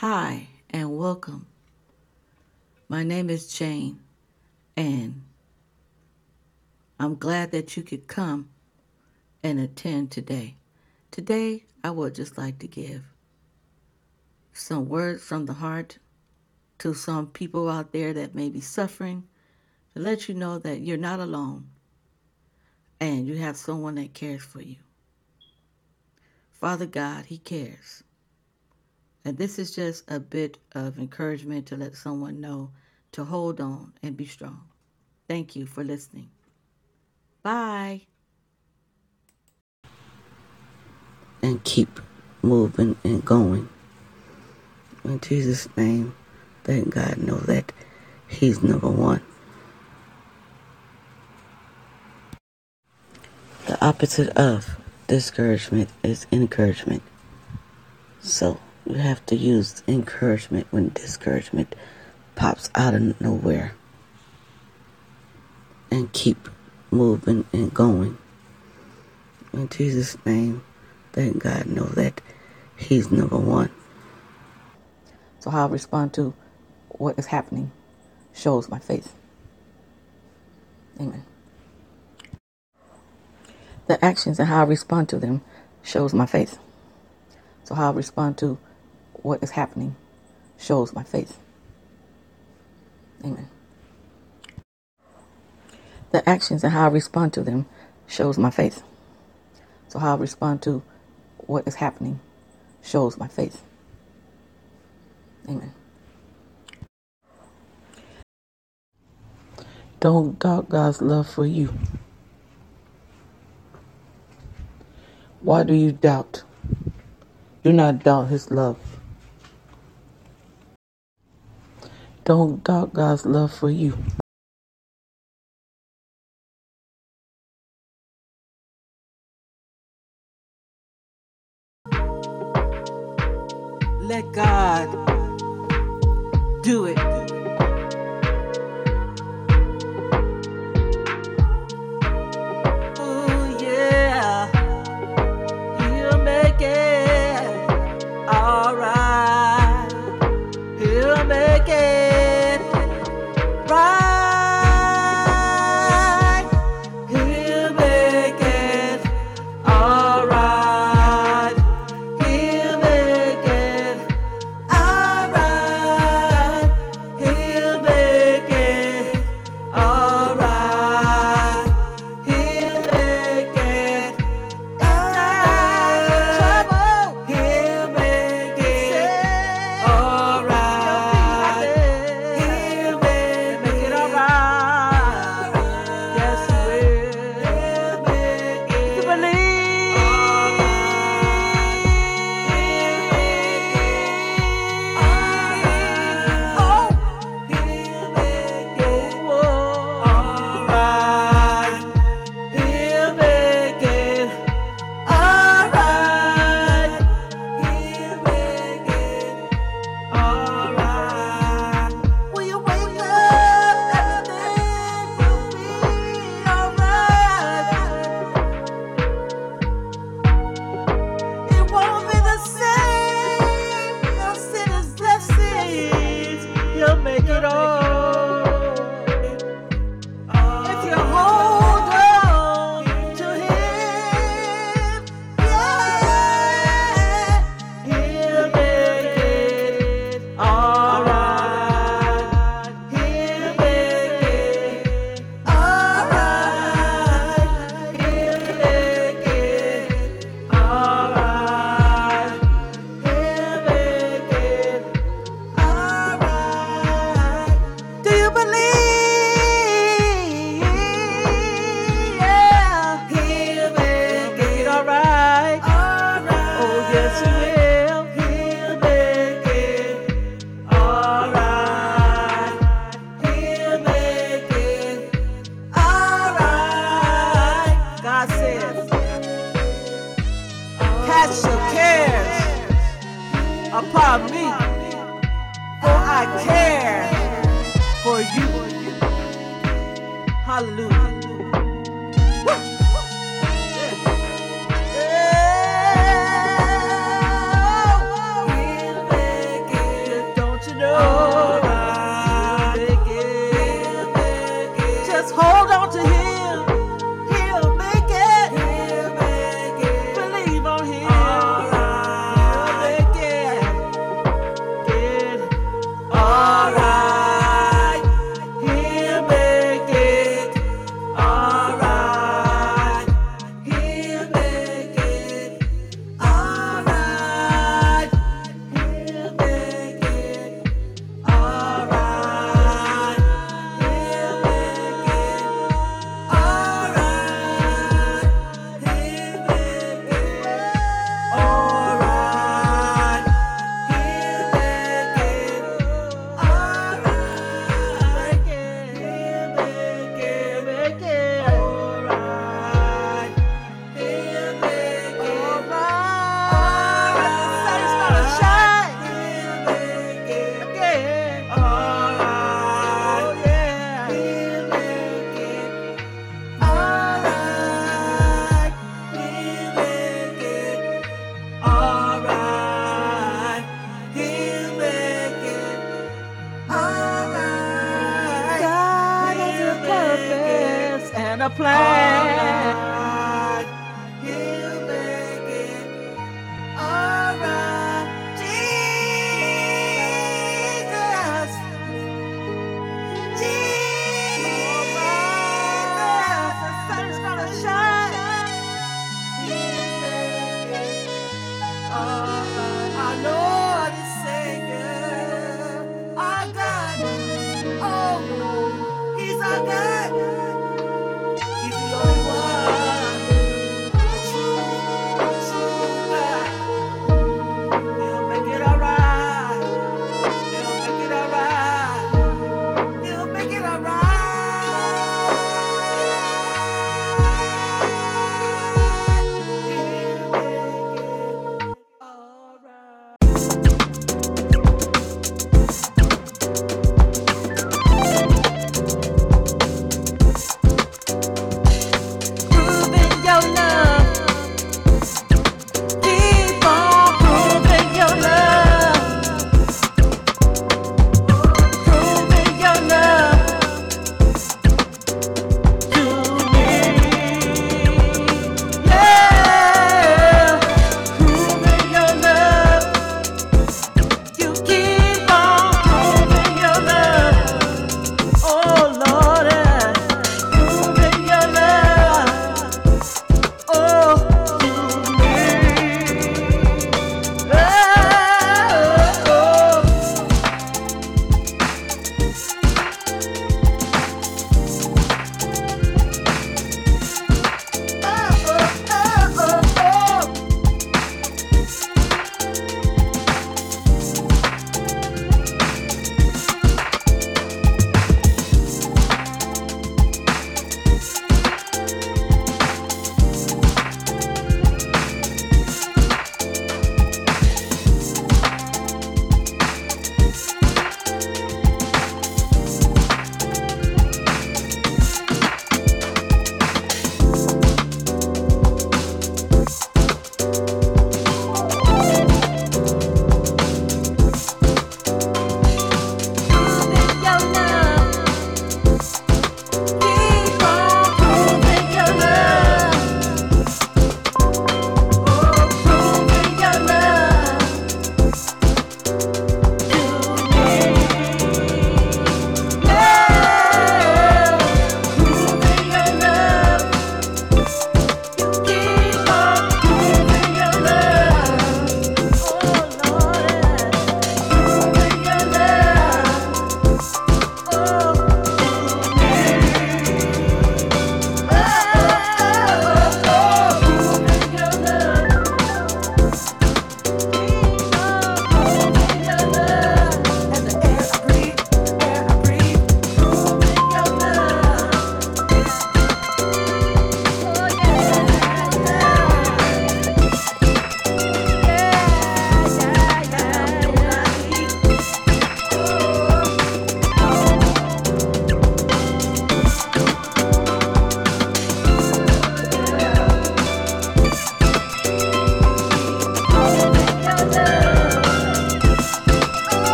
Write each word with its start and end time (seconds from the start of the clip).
Hi, 0.00 0.48
and 0.68 0.94
welcome. 0.94 1.46
My 2.86 3.02
name 3.02 3.30
is 3.30 3.50
Jane, 3.50 4.00
and 4.76 5.22
I'm 7.00 7.14
glad 7.14 7.50
that 7.52 7.78
you 7.78 7.82
could 7.82 8.06
come 8.06 8.50
and 9.42 9.58
attend 9.58 10.10
today. 10.10 10.56
Today, 11.10 11.64
I 11.82 11.92
would 11.92 12.14
just 12.14 12.36
like 12.36 12.58
to 12.58 12.68
give 12.68 13.04
some 14.52 14.86
words 14.86 15.22
from 15.22 15.46
the 15.46 15.54
heart 15.54 15.96
to 16.80 16.92
some 16.92 17.28
people 17.28 17.70
out 17.70 17.92
there 17.92 18.12
that 18.12 18.34
may 18.34 18.50
be 18.50 18.60
suffering 18.60 19.26
to 19.94 20.00
let 20.00 20.28
you 20.28 20.34
know 20.34 20.58
that 20.58 20.82
you're 20.82 20.98
not 20.98 21.20
alone 21.20 21.70
and 23.00 23.26
you 23.26 23.36
have 23.36 23.56
someone 23.56 23.94
that 23.94 24.12
cares 24.12 24.42
for 24.42 24.60
you. 24.60 24.76
Father 26.52 26.84
God, 26.84 27.24
He 27.24 27.38
cares. 27.38 28.02
And 29.26 29.36
this 29.36 29.58
is 29.58 29.74
just 29.74 30.08
a 30.08 30.20
bit 30.20 30.56
of 30.76 30.98
encouragement 30.98 31.66
to 31.66 31.76
let 31.76 31.96
someone 31.96 32.40
know 32.40 32.70
to 33.10 33.24
hold 33.24 33.60
on 33.60 33.92
and 34.00 34.16
be 34.16 34.24
strong. 34.24 34.68
Thank 35.26 35.56
you 35.56 35.66
for 35.66 35.82
listening. 35.82 36.30
Bye. 37.42 38.02
And 41.42 41.64
keep 41.64 41.98
moving 42.40 42.94
and 43.02 43.24
going. 43.24 43.68
In 45.02 45.18
Jesus' 45.18 45.68
name, 45.76 46.14
thank 46.62 46.90
God 46.90 47.18
know 47.18 47.38
that 47.38 47.72
He's 48.28 48.62
number 48.62 48.88
one. 48.88 49.22
The 53.66 53.84
opposite 53.84 54.28
of 54.36 54.78
discouragement 55.08 55.90
is 56.04 56.28
encouragement. 56.30 57.02
So 58.20 58.60
you 58.86 58.94
have 58.96 59.24
to 59.26 59.36
use 59.36 59.82
encouragement 59.88 60.66
when 60.70 60.90
discouragement 60.90 61.74
pops 62.34 62.70
out 62.74 62.94
of 62.94 63.20
nowhere. 63.20 63.74
And 65.90 66.12
keep 66.12 66.48
moving 66.90 67.44
and 67.52 67.72
going. 67.72 68.18
In 69.52 69.68
Jesus' 69.68 70.16
name, 70.26 70.62
thank 71.12 71.38
God 71.42 71.66
know 71.66 71.84
that 71.84 72.20
He's 72.76 73.10
number 73.10 73.38
one. 73.38 73.70
So 75.40 75.50
how 75.50 75.66
I 75.66 75.70
respond 75.70 76.12
to 76.14 76.34
what 76.88 77.18
is 77.18 77.26
happening 77.26 77.70
shows 78.34 78.68
my 78.68 78.78
faith. 78.78 79.14
Amen. 81.00 81.24
The 83.86 84.04
actions 84.04 84.38
and 84.38 84.48
how 84.48 84.60
I 84.60 84.64
respond 84.64 85.08
to 85.10 85.18
them 85.18 85.42
shows 85.82 86.12
my 86.12 86.26
faith. 86.26 86.58
So 87.64 87.74
how 87.74 87.90
I 87.90 87.94
respond 87.94 88.38
to 88.38 88.58
what 89.26 89.42
is 89.42 89.50
happening 89.50 89.96
shows 90.56 90.94
my 90.94 91.02
faith. 91.02 91.36
Amen. 93.24 93.48
The 96.12 96.26
actions 96.28 96.62
and 96.62 96.72
how 96.72 96.84
I 96.84 96.90
respond 96.90 97.32
to 97.32 97.42
them 97.42 97.66
shows 98.06 98.38
my 98.38 98.50
faith. 98.50 98.84
So 99.88 99.98
how 99.98 100.14
I 100.14 100.18
respond 100.18 100.62
to 100.62 100.80
what 101.38 101.66
is 101.66 101.74
happening 101.74 102.20
shows 102.84 103.18
my 103.18 103.26
faith. 103.26 103.64
Amen. 105.48 105.74
Don't 109.98 110.38
doubt 110.38 110.68
God's 110.68 111.02
love 111.02 111.28
for 111.28 111.44
you. 111.44 111.74
Why 115.40 115.64
do 115.64 115.74
you 115.74 115.90
doubt? 115.90 116.44
Do 117.64 117.72
not 117.72 118.04
doubt 118.04 118.28
his 118.28 118.52
love. 118.52 118.95
Don't 122.26 122.64
doubt 122.64 122.92
God's 122.92 123.24
love 123.24 123.52
for 123.52 123.70
you. 123.70 123.96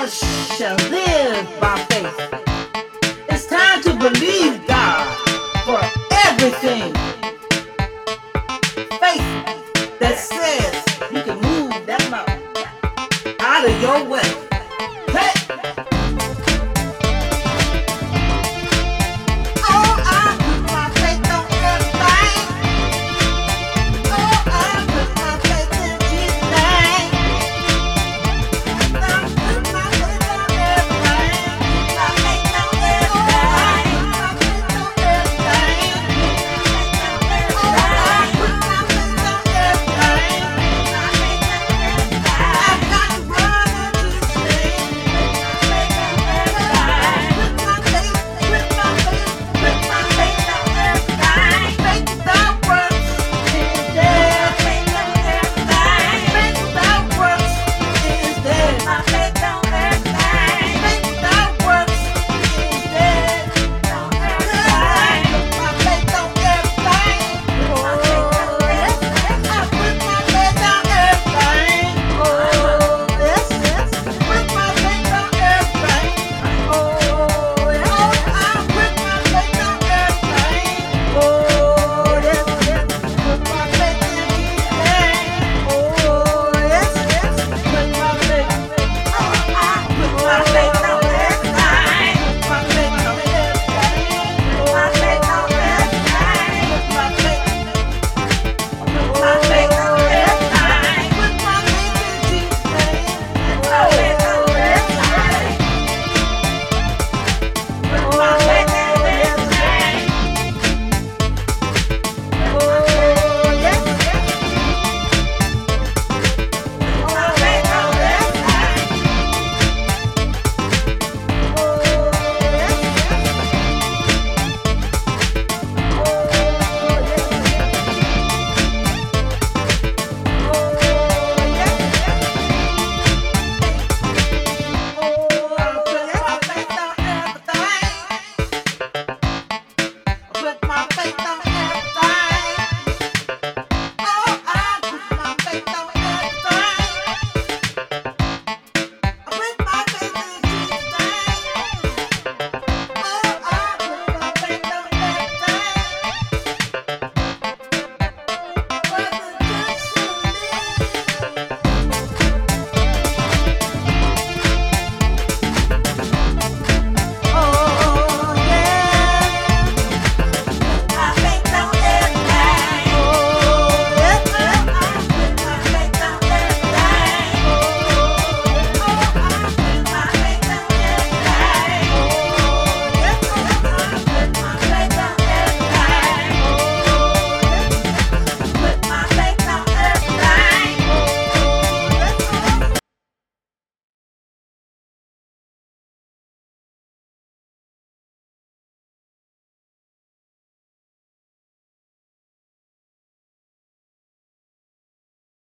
just 0.00 0.22
shall 0.56 0.76
live 0.90 1.60
by 1.60 1.76
faith. 1.90 2.27